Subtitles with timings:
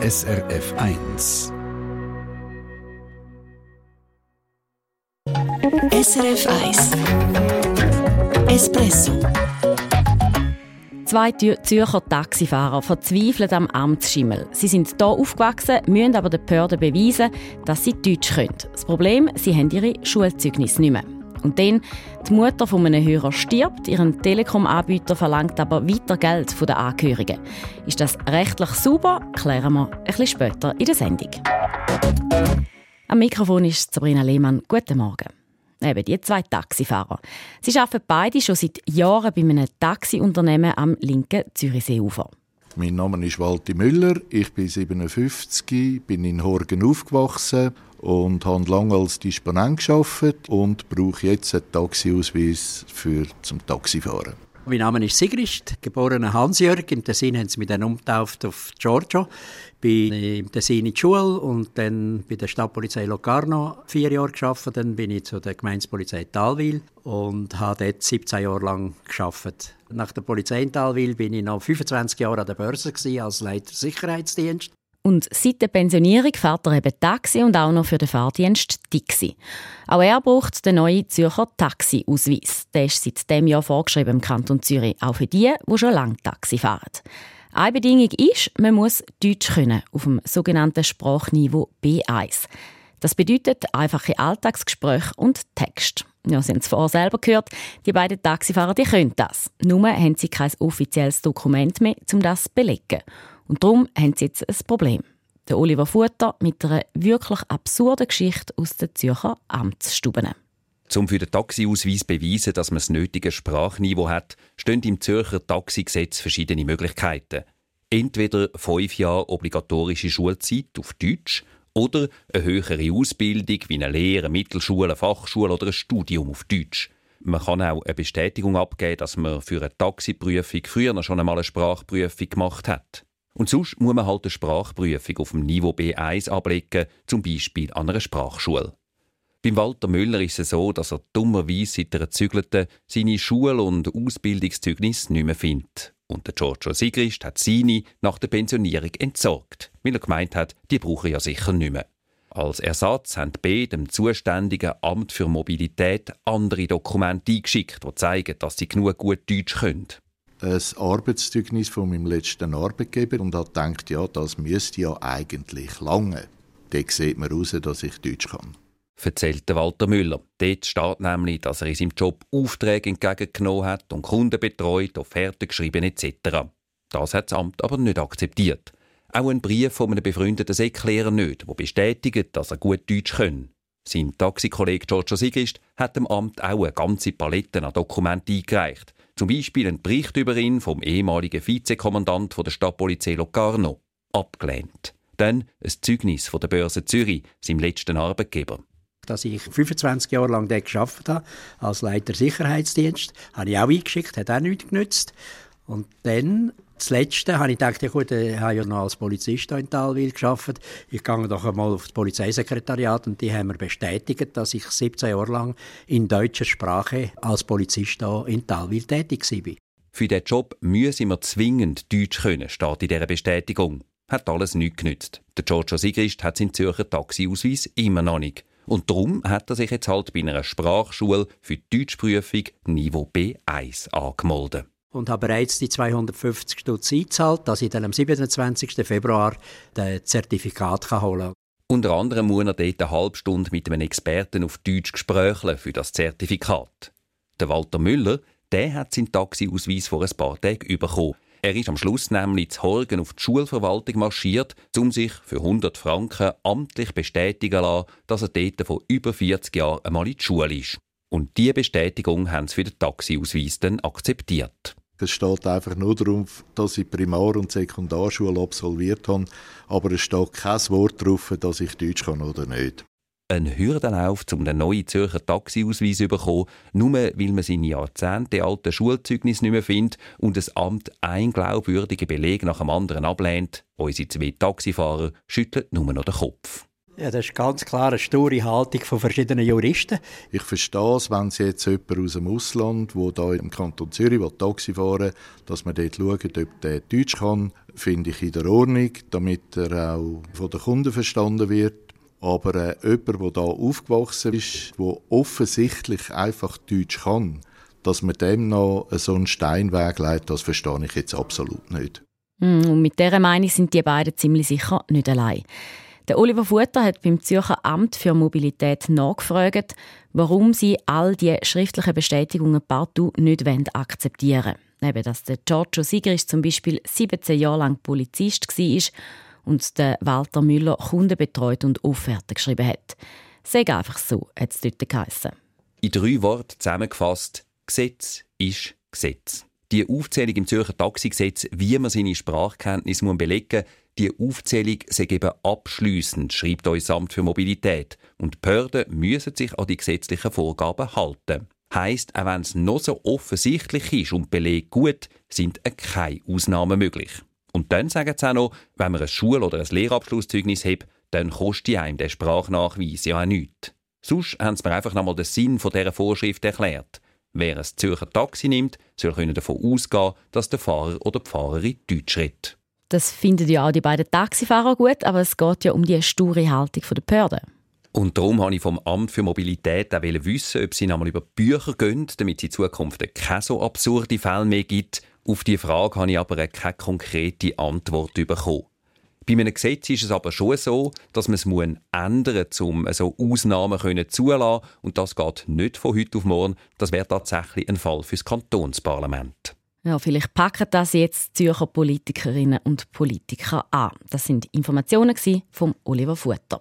[0.00, 1.52] SRF 1.
[5.90, 6.90] SRF 1
[8.48, 9.18] Espresso
[11.04, 14.46] Zwei Zürcher Taxifahrer verzweifeln am Amtsschimmel.
[14.52, 17.32] Sie sind hier aufgewachsen, müssen aber den Behörden beweisen,
[17.64, 18.54] dass sie Deutsch können.
[18.70, 21.17] Das Problem, sie haben ihre Schulzeugnisse nicht mehr.
[21.42, 21.80] Und dann,
[22.28, 27.38] die Mutter von einem Hörer stirbt, ihren Telekom-Anbieter verlangt aber weiter Geld von den Angehörigen.
[27.86, 29.20] Ist das rechtlich sauber?
[29.34, 31.30] Klären wir ein bisschen später in der Sendung.
[33.08, 34.62] Am Mikrofon ist Sabrina Lehmann.
[34.68, 35.28] Guten Morgen.
[35.80, 37.20] Eben die zwei Taxifahrer.
[37.60, 42.30] Sie arbeiten beide schon seit Jahren bei einem Taxiunternehmen am linken Zürichseeufer.
[42.78, 48.94] Mein Name ist Walti Müller, ich bin 57, bin in Horgen aufgewachsen und habe lange
[48.94, 54.34] als Disponent gearbeitet und brauche jetzt einen Taxiausweis für zum Taxifahren.
[54.68, 56.90] Mein Name ist Sigrist, geborener Hans-Jörg.
[56.90, 59.26] Im Tessin haben sie mich dann umgetauft auf Giorgio.
[59.80, 64.76] Bin im Tessin in die Schule und dann bei der Stadtpolizei Locarno vier Jahre gearbeitet.
[64.76, 69.74] Dann bin ich zu der Gemeindepolizei Talwil und habe dort 17 Jahre lang gearbeitet.
[69.90, 73.72] Nach der Polizei in Talwil bin ich noch 25 Jahre an der Börse als Leiter
[73.72, 74.77] Sicherheitsdienst.
[75.02, 79.36] Und seit der Pensionierung fährt er eben Taxi und auch noch für den Fahrdienst Dixi.
[79.86, 82.66] Auch er braucht den neuen Zürcher Taxi-Ausweis.
[82.74, 86.16] Der ist seit diesem Jahr vorgeschrieben im Kanton Zürich, auch für die, die schon lange
[86.22, 86.90] Taxi fahren.
[87.52, 92.46] Eine Bedingung ist, man muss Deutsch können, auf dem sogenannten Sprachniveau B1.
[93.00, 96.04] Das bedeutet einfache Alltagsgespräche und Text.
[96.26, 97.48] Ja, Sie haben es vorher selber gehört,
[97.86, 99.50] die beiden Taxifahrer die können das.
[99.62, 103.00] Nur haben sie kein offizielles Dokument mehr, um das zu belegen.
[103.48, 105.02] Und darum haben sie jetzt ein Problem.
[105.48, 110.28] Der Oliver Futter mit einer wirklich absurden Geschichte aus den Zürcher Amtsstuben.
[110.94, 115.46] Um für den Taxiausweis zu beweisen, dass man das nötige Sprachniveau hat, stehen im Zürcher
[115.46, 117.44] Taxigesetz verschiedene Möglichkeiten.
[117.90, 124.96] Entweder fünf Jahre obligatorische Schulzeit auf Deutsch oder eine höhere Ausbildung wie eine Lehre, Mittelschule,
[124.96, 126.90] Fachschule oder ein Studium auf Deutsch.
[127.20, 131.36] Man kann auch eine Bestätigung abgeben, dass man für eine Taxiprüfung früher noch schon einmal
[131.36, 133.04] eine Sprachprüfung gemacht hat.
[133.34, 137.88] Und sonst muss man halt eine Sprachprüfung auf dem Niveau B1 ablegen, zum Beispiel an
[137.88, 138.74] einer Sprachschule.
[139.42, 143.94] Beim Walter Müller ist es so, dass er dummerweise seit er zügelte seine Schul- und
[143.94, 145.94] Ausbildungszeugnis nicht mehr findet.
[146.08, 150.80] Und der Giorgio Sigrist hat seine nach der Pensionierung entsorgt, weil er gemeint hat, die
[150.80, 151.86] brauche er ja sicher nicht mehr.
[152.30, 158.56] Als Ersatz haben B dem zuständigen Amt für Mobilität andere Dokumente eingeschickt, die zeigen, dass
[158.56, 159.86] sie genug gut Deutsch können
[160.40, 166.28] ein Arbeitszeugnis von meinem letzten Arbeitgeber und hat gedacht, ja, das müsste ja eigentlich lange.
[166.70, 168.56] Dort sieht man raus, dass ich Deutsch kann.
[169.00, 170.20] Erzählt Walter Müller.
[170.38, 175.48] Dort steht nämlich, dass er in seinem Job Aufträge entgegengenommen hat und Kunden betreut, Offerten
[175.48, 176.48] geschrieben etc.
[176.90, 178.72] Das hat das Amt aber nicht akzeptiert.
[179.12, 183.50] Auch ein Brief von einem befreundeten Säcklehrer nicht, der bestätigt, dass er gut Deutsch kann.
[183.86, 188.92] Sein Taxikollege Giorgio Sigrist hat dem Amt auch eine ganze Palette an Dokumenten eingereicht.
[189.18, 193.80] Zum Beispiel ein Bericht über ihn vom ehemaligen Vizekommandant der Stadtpolizei Locarno.
[194.12, 194.94] Abgelehnt.
[195.16, 198.60] Dann ein Zeugnis von der Börse Zürich, seinem letzten Arbeitgeber.
[199.06, 201.24] Dass ich 25 Jahre lang dort gearbeitet habe,
[201.58, 205.12] als Leiter Sicherheitsdienst, habe ich auch eingeschickt, hat auch nichts genützt.
[205.66, 209.50] Und dann das Letzte habe ich gedacht, ja gut, ich habe ja noch als Polizist
[209.52, 210.60] in Talwil gearbeitet.
[210.90, 215.10] Ich gehe doch einmal auf das Polizeisekretariat und die haben mir bestätigt, dass ich 17
[215.10, 215.54] Jahre lang
[215.86, 219.54] in deutscher Sprache als Polizist in Talwil tätig war.
[219.90, 223.84] Für diesen Job müssen wir zwingend Deutsch können, steht in dieser Bestätigung.
[224.08, 225.22] Hat alles nichts genützt.
[225.36, 228.44] Der Giorgio Sigrist hat seinen Zürcher Taxiausweis immer noch nicht.
[228.64, 233.90] Und darum hat er sich jetzt halt bei einer Sprachschule für die Deutschprüfung Niveau B1
[233.90, 238.86] angemeldet und habe bereits die 250 Stutz eingezahlt, dass ich dann am 27.
[238.86, 239.36] Februar
[239.74, 241.34] das Zertifikat holen kann.
[241.70, 245.72] Unter anderem muss er dort eine halbe Stunde mit einem Experten auf Deutsch gesprächeln für
[245.72, 246.92] das Zertifikat.
[247.40, 248.20] Der Walter Müller,
[248.52, 251.14] der hat seinen Taxiausweis vor ein paar Tagen bekommen.
[251.42, 255.76] Er ist am Schluss nämlich zu Horgen auf die Schulverwaltung marschiert, um sich für 100
[255.76, 260.24] Franken amtlich bestätigen zu lassen, dass er dort vor über 40 Jahren einmal in die
[260.24, 260.78] Schule ist.
[261.10, 264.74] Und diese Bestätigung haben sie für den Taxiausweis dann akzeptiert.
[265.00, 269.26] Es steht einfach nur darauf, dass ich Primar- und Sekundarschule absolviert habe,
[269.68, 272.84] aber es steht kein Wort darauf, dass ich Deutsch kann oder nicht.
[273.30, 278.72] Ein Hürdenlauf, um den neuen Zürcher Taxiausweis zu bekommen, nur weil man seine Jahrzehnte alten
[278.72, 283.64] Schulzeugnis nicht mehr findet und das Amt ein glaubwürdiger Beleg nach dem anderen ablehnt.
[283.76, 286.67] Unsere zwei Taxifahrer schütteln nur noch den Kopf.
[287.00, 290.00] Ja, das ist ganz klar eine sture Haltung von verschiedenen Juristen.
[290.32, 294.18] Ich verstehe es, wenn Sie jetzt jemand aus dem Ausland, der da im Kanton Zürich
[294.18, 295.12] will, Taxi fahren
[295.46, 299.94] dass man dort schaut, ob der Deutsch kann, finde ich in der Ordnung, damit er
[299.94, 301.94] auch von den Kunden verstanden wird.
[302.20, 307.42] Aber äh, jemand, der da aufgewachsen ist, der offensichtlich einfach Deutsch kann,
[307.84, 312.02] dass man dem noch so einen Steinweg leitet, das verstehe ich jetzt absolut nicht.
[312.40, 315.44] Mm, und mit dieser Meinung sind die beiden ziemlich sicher nicht allein.
[316.08, 319.74] Der Oliver Futter hat beim Zürcher Amt für Mobilität nachgefragt,
[320.14, 324.90] warum sie all die schriftlichen Bestätigungen partout nicht akzeptieren wollen.
[324.90, 328.82] Eben, dass der Giorgio Sigrist zum Beispiel 17 Jahre lang Polizist war
[329.44, 332.96] und der Walter Müller Kunden betreut und Offerten geschrieben hat.
[333.44, 335.32] Sag einfach so, hat es dort geheissen.
[335.82, 339.44] In drei Worten zusammengefasst: Gesetz ist Gesetz.
[339.70, 345.30] Die Aufzählung im Zürcher Taxigesetz, wie man seine Sprachkenntnis belegen muss, die Aufzählung sei eben
[345.42, 347.98] abschliessend, schreibt uns Amt für Mobilität.
[348.16, 351.48] Und die Behörden müssen sich an die gesetzlichen Vorgaben halten.
[351.74, 357.10] Heißt, auch wenn es noch so offensichtlich ist und Beleg gut, sind keine Ausnahmen möglich.
[357.52, 361.30] Und dann sagen sie auch noch, wenn man ein Schul- oder ein Lehrabschlusszeugnis hat, dann
[361.30, 363.72] kostet einem der Sprachnachweis ja auch nichts.
[364.00, 367.00] Sonst haben sie mir einfach nochmal den Sinn dieser Vorschrift erklärt.
[367.32, 372.16] Wer ein Zürcher Taxi nimmt, soll davon ausgehen, dass der Fahrer oder die Fahrerin Deutsch
[372.16, 372.57] redet.
[372.88, 376.50] Das finden ja auch die beiden Taxifahrer gut, aber es geht ja um die sture
[376.50, 377.40] Haltung der Behörden.
[377.92, 381.74] Und darum wollte ich vom Amt für Mobilität auch wissen, ob sie nochmal über Bücher
[381.74, 385.02] gehen, damit es in Zukunft keine so absurde Fälle mehr gibt.
[385.26, 388.64] Auf diese Frage habe ich aber keine konkrete Antwort bekommen.
[389.26, 391.44] Bei einem Gesetz ist es aber schon so, dass man es
[391.92, 394.66] ändern muss, um so Ausnahmen zuzulassen.
[394.80, 396.56] Und das geht nicht von heute auf morgen.
[396.78, 399.57] Das wäre tatsächlich ein Fall fürs Kantonsparlament.
[399.84, 403.92] Ja, vielleicht packen das jetzt Zürcher Politikerinnen und Politiker an.
[404.10, 405.14] Das sind Informationen
[405.50, 406.60] von Oliver Futter.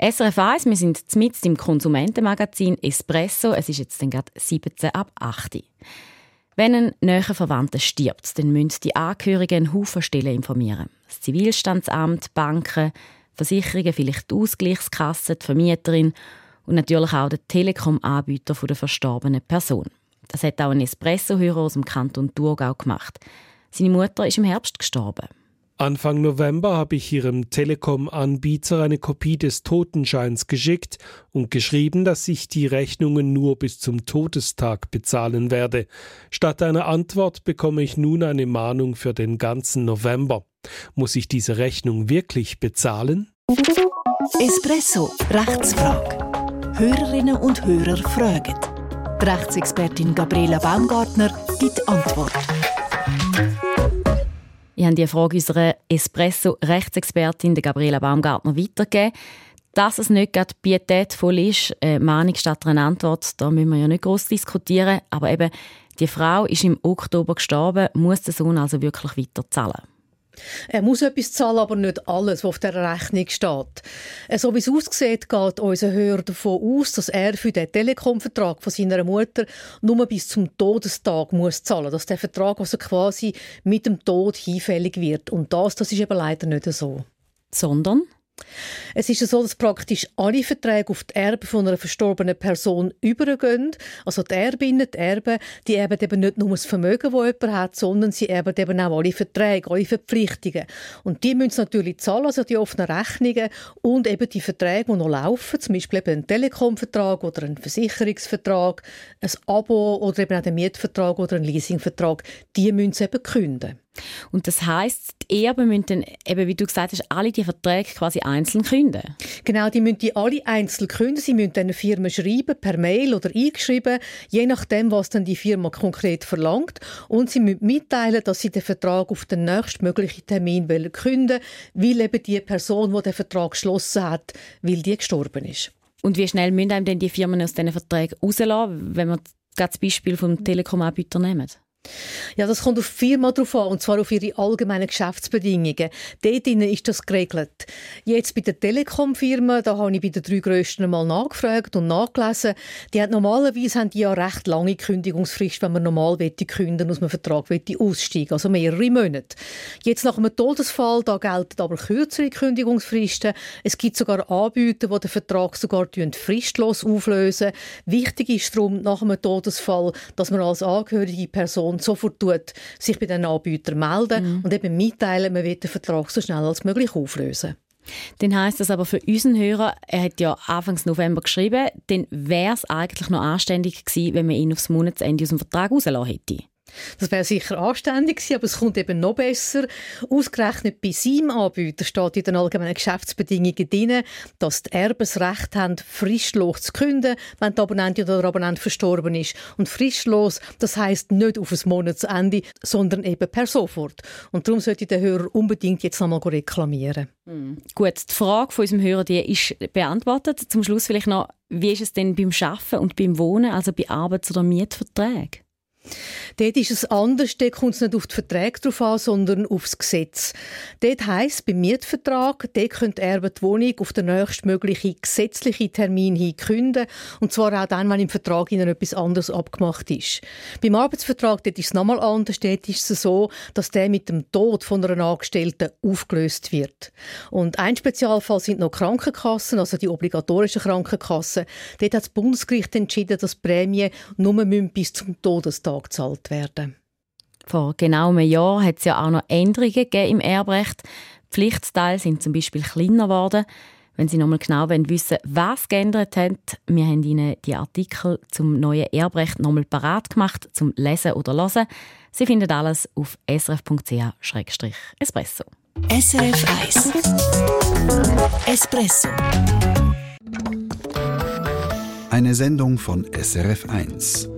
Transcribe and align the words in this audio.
SRF 0.00 0.38
1, 0.38 0.66
wir 0.66 0.76
sind 0.76 1.16
mitten 1.16 1.46
im 1.48 1.56
Konsumentenmagazin 1.56 2.80
Espresso. 2.82 3.52
Es 3.52 3.68
ist 3.68 3.78
jetzt 3.78 3.98
gerade 3.98 4.30
17 4.36 4.90
ab 4.90 5.10
8 5.18 5.64
Wenn 6.54 6.74
ein 6.74 6.92
näher 7.00 7.22
Verwandter 7.22 7.80
stirbt, 7.80 8.38
dann 8.38 8.52
müssen 8.52 8.80
die 8.84 8.94
Angehörigen 8.94 9.56
einen 9.56 9.72
Haufen 9.72 10.02
Stellen 10.02 10.36
informieren. 10.36 10.90
Das 11.08 11.20
Zivilstandsamt, 11.20 12.32
Banken, 12.34 12.92
Versicherungen, 13.34 13.92
vielleicht 13.92 14.30
die 14.30 14.34
Ausgleichskasse, 14.34 15.36
die 15.36 15.46
Vermieterin 15.46 16.12
und 16.66 16.74
natürlich 16.74 17.12
auch 17.14 17.30
der 17.30 17.46
Telekom-Anbieter 17.48 18.54
der 18.54 18.76
verstorbenen 18.76 19.40
Person. 19.40 19.86
Das 20.28 20.42
hat 20.42 20.60
auch 20.60 20.70
ein 20.70 20.80
Espresso-Hörer 20.80 21.60
aus 21.60 21.72
dem 21.72 21.84
Kanton 21.84 22.34
Thurgau 22.34 22.74
gemacht. 22.74 23.18
Seine 23.70 23.90
Mutter 23.90 24.26
ist 24.26 24.38
im 24.38 24.44
Herbst 24.44 24.78
gestorben. 24.78 25.28
Anfang 25.80 26.20
November 26.22 26.76
habe 26.76 26.96
ich 26.96 27.12
Ihrem 27.12 27.50
Telekom-Anbieter 27.50 28.82
eine 28.82 28.98
Kopie 28.98 29.38
des 29.38 29.62
Totenscheins 29.62 30.48
geschickt 30.48 30.98
und 31.30 31.52
geschrieben, 31.52 32.04
dass 32.04 32.26
ich 32.26 32.48
die 32.48 32.66
Rechnungen 32.66 33.32
nur 33.32 33.56
bis 33.56 33.78
zum 33.78 34.04
Todestag 34.04 34.90
bezahlen 34.90 35.52
werde. 35.52 35.86
Statt 36.30 36.62
einer 36.62 36.86
Antwort 36.86 37.44
bekomme 37.44 37.84
ich 37.84 37.96
nun 37.96 38.24
eine 38.24 38.46
Mahnung 38.46 38.96
für 38.96 39.14
den 39.14 39.38
ganzen 39.38 39.84
November. 39.84 40.44
Muss 40.96 41.14
ich 41.14 41.28
diese 41.28 41.58
Rechnung 41.58 42.08
wirklich 42.08 42.58
bezahlen? 42.58 43.30
Espresso, 44.40 45.12
Rechtsfrage. 45.30 46.18
Hörerinnen 46.76 47.36
und 47.36 47.64
Hörer 47.64 47.96
fragen. 47.98 48.54
Die 49.20 49.24
Rechtsexpertin 49.24 50.14
Gabriela 50.14 50.58
Baumgartner 50.58 51.30
gibt 51.58 51.88
Antwort. 51.88 52.32
Ich 54.76 54.84
habe 54.84 54.94
die 54.94 55.06
Frage 55.06 55.36
unserer 55.36 55.74
Espresso-Rechtsexpertin 55.88 57.54
Gabriela 57.56 57.98
Baumgartner 57.98 58.56
weitergegeben. 58.56 59.12
Dass 59.74 59.98
es 59.98 60.08
nicht 60.08 60.32
gerade 60.32 60.54
pietätvoll 60.62 61.38
ist, 61.40 61.76
eine 61.80 62.00
Mahnung 62.00 62.36
statt 62.36 62.64
einer 62.66 62.82
Antwort, 62.82 63.40
da 63.40 63.50
müssen 63.50 63.70
wir 63.70 63.78
ja 63.78 63.88
nicht 63.88 64.02
groß 64.02 64.26
diskutieren. 64.26 65.00
Aber 65.10 65.30
eben, 65.30 65.50
die 65.98 66.06
Frau 66.06 66.44
ist 66.44 66.64
im 66.64 66.78
Oktober 66.82 67.34
gestorben, 67.34 67.88
muss 67.94 68.22
der 68.22 68.34
Sohn 68.34 68.56
also 68.56 68.80
wirklich 68.80 69.16
weiter 69.16 69.50
zahlen? 69.50 69.82
Er 70.68 70.82
muss 70.82 71.02
etwas 71.02 71.32
zahlen, 71.32 71.58
aber 71.58 71.76
nicht 71.76 72.08
alles, 72.08 72.44
was 72.44 72.48
auf 72.48 72.58
der 72.58 72.74
Rechnung 72.74 73.26
steht. 73.28 73.82
Äh, 74.28 74.38
so 74.38 74.54
wie 74.54 74.58
es 74.58 74.68
aussieht, 74.68 75.28
geht 75.28 75.60
unser 75.60 75.92
Hörer 75.92 76.22
davon 76.22 76.60
aus, 76.62 76.92
dass 76.92 77.08
er 77.08 77.34
für 77.34 77.52
den 77.52 77.70
Telekom-Vertrag 77.70 78.62
von 78.62 78.72
seiner 78.72 79.04
Mutter 79.04 79.46
nur 79.80 80.06
bis 80.06 80.28
zum 80.28 80.56
Todestag 80.56 81.32
muss 81.32 81.62
zahlen. 81.62 81.90
Dass 81.90 82.06
der 82.06 82.18
Vertrag 82.18 82.60
also 82.60 82.78
quasi 82.78 83.32
mit 83.64 83.86
dem 83.86 84.04
Tod 84.04 84.36
hinfällig 84.36 85.00
wird. 85.00 85.30
Und 85.30 85.52
das, 85.52 85.74
das 85.74 85.92
ist 85.92 86.00
eben 86.00 86.16
leider 86.16 86.46
nicht 86.46 86.64
so. 86.64 87.04
Sondern? 87.52 88.02
Es 88.94 89.08
ist 89.08 89.26
so, 89.26 89.42
dass 89.42 89.54
praktisch 89.54 90.06
alle 90.16 90.42
Verträge 90.42 90.90
auf 90.90 91.04
die 91.04 91.14
Erbe 91.14 91.46
von 91.46 91.66
einer 91.66 91.76
verstorbenen 91.76 92.36
Person 92.36 92.92
übergehen. 93.00 93.70
Also 94.04 94.22
die 94.22 94.34
Erbinnen, 94.34 94.86
die 94.92 94.98
Erben, 94.98 95.38
die 95.66 95.76
erben 95.76 95.98
eben 96.00 96.20
nicht 96.20 96.38
nur 96.38 96.50
das 96.50 96.66
Vermögen, 96.66 97.12
das 97.12 97.12
jemand 97.12 97.56
hat, 97.56 97.76
sondern 97.76 98.12
sie 98.12 98.28
erben 98.28 98.54
eben 98.56 98.80
auch 98.80 98.98
alle 98.98 99.12
Verträge, 99.12 99.70
alle 99.70 99.84
Verpflichtungen. 99.84 100.64
Und 101.04 101.22
die 101.24 101.34
müssen 101.34 101.60
natürlich 101.60 101.98
zahlen, 101.98 102.26
also 102.26 102.44
die 102.44 102.56
offenen 102.56 102.86
Rechnungen 102.86 103.50
und 103.82 104.06
eben 104.06 104.28
die 104.28 104.40
Verträge, 104.40 104.92
die 104.92 104.98
noch 104.98 105.08
laufen, 105.08 105.60
zum 105.60 105.74
Beispiel 105.74 105.98
eben 106.00 106.10
ein 106.10 106.26
Telekom-Vertrag 106.26 107.24
oder 107.24 107.42
ein 107.44 107.56
Versicherungsvertrag, 107.56 108.82
ein 109.20 109.30
Abo 109.46 109.96
oder 109.96 110.18
eben 110.20 110.38
auch 110.38 110.44
ein 110.44 110.54
Mietvertrag 110.54 111.18
oder 111.18 111.36
ein 111.36 111.44
Leasingvertrag, 111.44 112.22
die 112.56 112.72
müssen 112.72 112.92
sie 112.92 113.04
eben 113.04 113.22
künden. 113.22 113.78
Und 114.30 114.46
das 114.46 114.62
heißt, 114.62 115.14
die 115.30 115.44
Erben 115.44 115.68
müssen 115.68 115.86
dann, 115.86 116.04
eben 116.26 116.46
wie 116.46 116.54
du 116.54 116.66
gesagt 116.66 116.92
hast, 116.92 117.10
alle 117.10 117.32
die 117.32 117.44
Verträge 117.44 117.90
quasi 117.90 118.20
einzeln 118.20 118.64
künden. 118.64 119.02
Genau, 119.44 119.70
die 119.70 119.80
müssen 119.80 119.98
die 119.98 120.16
alle 120.16 120.46
einzeln 120.46 120.88
künden. 120.88 121.16
Sie 121.16 121.34
müssen 121.34 121.52
eine 121.56 121.72
Firma 121.72 122.08
schreiben, 122.10 122.54
per 122.60 122.78
Mail 122.78 123.14
oder 123.14 123.30
eingeschrieben, 123.34 123.98
je 124.28 124.46
nachdem, 124.46 124.90
was 124.90 125.10
dann 125.10 125.24
die 125.24 125.36
Firma 125.36 125.70
konkret 125.70 126.24
verlangt. 126.24 126.80
Und 127.08 127.30
sie 127.30 127.40
müssen 127.40 127.64
mitteilen, 127.64 128.22
dass 128.24 128.40
sie 128.40 128.50
den 128.50 128.62
Vertrag 128.62 129.10
auf 129.10 129.24
den 129.24 129.44
nächstmöglichen 129.44 130.26
Termin 130.26 130.68
künden 130.92 131.40
wollen, 131.74 131.98
weil 131.98 132.00
eben 132.00 132.22
die 132.22 132.40
Person, 132.40 132.94
die 132.94 133.02
den 133.02 133.12
Vertrag 133.12 133.52
geschlossen 133.52 134.04
hat, 134.04 134.32
weil 134.62 134.82
die 134.82 134.96
gestorben 134.96 135.44
ist. 135.44 135.72
Und 136.02 136.16
wie 136.16 136.28
schnell 136.28 136.52
müssen 136.52 136.72
einem 136.72 136.84
denn 136.84 136.98
die 136.98 137.10
Firmen 137.10 137.42
aus 137.42 137.54
diesen 137.54 137.72
Verträgen 137.72 138.16
rauslassen, 138.22 138.94
wenn 138.94 139.08
wir 139.08 139.20
das 139.56 139.78
Beispiel 139.78 140.16
vom 140.16 140.44
Telekom-Anbieter 140.44 141.18
nehmen? 141.18 141.48
Ja, 142.36 142.46
das 142.46 142.62
kommt 142.62 142.78
auf 142.78 142.88
die 142.88 143.06
Firma 143.06 143.32
drauf 143.32 143.54
an, 143.54 143.68
und 143.68 143.82
zwar 143.82 144.00
auf 144.00 144.10
ihre 144.10 144.36
allgemeinen 144.38 144.86
Geschäftsbedingungen. 144.86 145.90
Dort 146.22 146.46
ist 146.46 146.88
das 146.88 147.02
geregelt. 147.02 147.66
Jetzt 148.04 148.34
bei 148.34 148.40
der 148.40 148.58
Telekom-Firma, 148.58 149.62
da 149.62 149.76
habe 149.76 149.94
ich 149.94 150.00
bei 150.00 150.08
den 150.08 150.22
drei 150.22 150.38
grössten 150.40 150.88
mal 150.88 151.04
nachgefragt 151.04 151.76
und 151.76 151.86
nachgelesen. 151.86 152.54
Die 152.94 153.02
hat 153.02 153.10
normalerweise 153.10 153.78
haben 153.80 153.90
die 153.90 154.00
ja 154.00 154.12
recht 154.12 154.46
lange 154.46 154.76
Kündigungsfrist, 154.76 155.62
wenn 155.62 155.72
man 155.72 155.82
normal 155.82 156.16
kündigen 156.18 156.90
aus 156.90 156.98
einem 156.98 157.10
Vertrag 157.10 157.46
aussteigen 157.78 158.32
also 158.32 158.48
mehrere 158.48 158.90
Monate. 158.90 159.36
Jetzt 159.84 160.04
nach 160.04 160.18
einem 160.18 160.34
Todesfall, 160.34 161.02
da 161.02 161.18
gelten 161.18 161.60
aber 161.60 161.76
kürzere 161.76 162.30
Kündigungsfristen. 162.30 163.32
Es 163.64 163.78
gibt 163.78 163.96
sogar 163.96 164.30
Anbieter, 164.30 164.88
die 164.88 165.00
den 165.00 165.10
Vertrag 165.10 165.56
sogar 165.56 165.88
fristlos 166.12 166.84
auflösen. 166.84 167.52
Wichtig 167.86 168.28
ist 168.28 168.56
darum, 168.56 168.82
nach 168.82 169.02
einem 169.02 169.20
Todesfall, 169.20 169.92
dass 170.16 170.30
man 170.30 170.40
als 170.40 170.62
angehörige 170.62 171.28
Person 171.28 171.77
und 171.78 171.84
sofort 171.84 172.18
tut, 172.18 172.52
sich 172.78 172.98
bei 172.98 173.06
den 173.06 173.24
Anbietern 173.24 173.78
melden 173.78 174.38
mhm. 174.38 174.40
und 174.44 174.52
eben 174.52 174.76
mitteilen, 174.76 175.32
man 175.32 175.44
will 175.44 175.54
den 175.54 175.70
Vertrag 175.70 176.10
so 176.10 176.20
schnell 176.20 176.44
als 176.44 176.64
möglich 176.64 176.94
auflösen. 176.94 177.56
Dann 178.18 178.36
heisst 178.38 178.60
das 178.60 178.70
aber 178.70 178.84
für 178.84 179.00
unseren 179.06 179.38
Hörer, 179.38 179.74
er 179.86 180.02
hat 180.02 180.20
ja 180.20 180.36
Anfangs 180.46 180.84
November 180.84 181.22
geschrieben, 181.22 181.68
dann 181.86 182.06
wäre 182.10 182.52
es 182.52 182.64
eigentlich 182.66 183.08
noch 183.08 183.22
anständig 183.22 183.84
gewesen, 183.84 184.14
wenn 184.14 184.26
man 184.26 184.36
ihn 184.36 184.52
aufs 184.52 184.68
Monatsende 184.68 185.24
aus 185.24 185.30
dem 185.30 185.38
Vertrag 185.38 185.70
rausgelassen 185.70 186.12
hätte. 186.12 186.44
Das 186.98 187.10
wäre 187.10 187.24
sicher 187.24 187.58
anständig 187.58 188.16
gewesen, 188.16 188.34
aber 188.36 188.44
es 188.44 188.58
kommt 188.58 188.78
eben 188.78 189.00
noch 189.00 189.14
besser. 189.14 189.66
Ausgerechnet 190.10 190.80
bei 190.80 190.92
seinem 190.92 191.30
Anbieter 191.30 191.84
steht 191.84 192.16
in 192.16 192.24
den 192.24 192.36
allgemeinen 192.36 192.74
Geschäftsbedingungen 192.74 193.68
drin, 193.70 194.02
dass 194.38 194.62
die 194.62 194.72
Erben 194.72 194.98
das 194.98 195.20
Recht 195.20 195.56
haben, 195.56 195.76
frischlos 195.86 196.62
zu 196.62 196.72
künden, 196.72 197.16
wenn 197.40 197.54
der 197.54 197.62
Abonnent 197.62 197.98
oder 197.98 198.20
der 198.20 198.28
Abonnent 198.28 198.58
verstorben 198.58 199.14
ist. 199.14 199.34
Und 199.56 199.68
frischlos, 199.68 200.40
das 200.58 200.76
heißt 200.76 201.12
nicht 201.12 201.38
auf 201.38 201.52
ein 201.52 201.60
Monatsende, 201.64 202.42
sondern 202.62 203.04
eben 203.04 203.28
per 203.30 203.46
sofort. 203.46 204.02
Und 204.32 204.48
darum 204.48 204.60
sollte 204.60 204.86
der 204.86 205.00
Hörer 205.00 205.34
unbedingt 205.34 205.82
jetzt 205.82 206.00
nochmal 206.00 206.20
reklamieren. 206.20 207.08
Mhm. 207.24 207.58
Gut, 207.74 207.94
die 208.08 208.14
Frage 208.14 208.52
von 208.52 208.62
unserem 208.62 208.82
Hörer 208.82 209.04
die 209.04 209.20
ist 209.20 209.56
beantwortet. 209.72 210.40
Zum 210.48 210.62
Schluss 210.62 210.86
vielleicht 210.86 211.06
noch, 211.06 211.28
wie 211.48 211.72
ist 211.72 211.82
es 211.82 211.92
denn 211.92 212.14
beim 212.14 212.30
Arbeiten 212.40 212.76
und 212.76 212.96
beim 212.96 213.18
Wohnen, 213.18 213.52
also 213.52 213.72
bei 213.72 213.88
Arbeits- 213.88 214.30
oder 214.30 214.42
Mietverträgen? 214.42 215.47
Dort 216.36 216.56
ist 216.56 216.70
es 216.70 216.84
anders, 216.84 217.36
dort 217.36 217.52
kommt 217.52 217.74
es 217.74 217.80
nicht 217.80 217.94
auf 217.94 218.06
die 218.06 218.14
Verträge 218.14 218.60
drauf 218.60 218.80
an, 218.80 218.98
sondern 218.98 219.46
aufs 219.46 219.78
Gesetz. 219.78 220.32
Dort 220.80 221.06
heisst, 221.06 221.46
beim 221.46 221.60
Mietvertrag, 221.60 222.48
dort 222.52 222.70
können 222.70 222.94
die 222.94 223.02
Erben 223.02 223.30
die 223.36 223.42
Wohnung 223.42 223.74
auf 223.78 223.92
den 223.92 224.06
nächstmöglichen 224.06 224.96
gesetzlichen 225.00 225.72
Termin 225.72 226.16
hin 226.16 226.36
künden, 226.36 226.86
und 227.20 227.32
zwar 227.32 227.62
auch 227.62 227.66
dann, 227.66 227.88
wenn 227.90 228.00
im 228.00 228.08
Vertrag 228.08 228.52
ihnen 228.52 228.68
etwas 228.68 228.94
anderes 228.94 229.30
abgemacht 229.30 229.90
ist. 229.90 230.20
Beim 230.60 230.74
Arbeitsvertrag, 230.74 231.42
dort 231.42 231.58
ist 231.58 231.66
es 231.66 231.74
nochmal 231.74 232.00
anders, 232.00 232.40
dort 232.40 232.68
ist 232.68 232.90
es 232.90 233.02
so, 233.02 233.30
dass 233.54 233.70
der 233.70 233.88
mit 233.88 234.08
dem 234.08 234.30
Tod 234.32 234.64
von 234.64 234.84
einer 234.84 235.04
Angestellten 235.04 235.70
aufgelöst 235.82 236.52
wird. 236.52 236.92
Und 237.30 237.58
ein 237.58 237.76
Spezialfall 237.76 238.40
sind 238.40 238.60
noch 238.60 238.70
Krankenkassen, 238.70 239.58
also 239.58 239.76
die 239.76 239.88
obligatorischen 239.88 240.62
Krankenkassen. 240.62 241.44
Dort 241.78 241.94
hat 241.94 242.02
das 242.02 242.08
Bundesgericht 242.08 242.74
entschieden, 242.74 243.18
dass 243.18 243.34
Prämien 243.34 243.90
nur 244.16 244.44
bis 244.44 244.92
zum 244.92 245.20
Todestag 245.22 245.77
Gezahlt 245.82 246.30
werden. 246.30 246.76
Vor 247.46 247.74
genau 247.76 248.10
einem 248.10 248.20
Jahr 248.20 248.62
hat 248.62 248.78
es 248.78 248.84
ja 248.84 249.04
auch 249.04 249.10
noch 249.10 249.24
Änderungen 249.28 249.86
im 249.92 250.20
Erbrecht. 250.20 250.82
Die 250.84 251.34
Pflichtteile 251.34 251.98
sind 251.98 252.22
zum 252.22 252.32
Beispiel 252.32 252.62
kleiner 252.62 253.04
geworden. 253.04 253.44
Wenn 253.96 254.06
Sie 254.06 254.16
nochmal 254.16 254.38
genau 254.38 254.68
wissen 254.68 255.18
was 255.24 255.66
geändert 255.66 256.16
hat, 256.16 256.60
wir 256.68 256.84
haben 256.84 257.02
Ihnen 257.02 257.34
die 257.44 257.56
Artikel 257.56 258.20
zum 258.30 258.60
neuen 258.60 258.86
Erbrecht 258.92 259.40
nochmal 259.40 259.64
parat 259.64 260.10
gemacht, 260.10 260.48
zum 260.52 260.72
Lesen 260.76 261.14
oder 261.14 261.34
Hören. 261.34 261.66
Sie 262.12 262.24
finden 262.24 262.50
alles 262.50 262.88
auf 262.94 263.18
srf.ch-espresso. 263.28 265.44
SRF 265.90 266.44
1 266.62 266.92
Espresso 268.46 269.08
Eine 272.10 272.34
Sendung 272.34 272.78
von 272.78 273.06
SRF 273.12 273.68
1. 273.68 274.37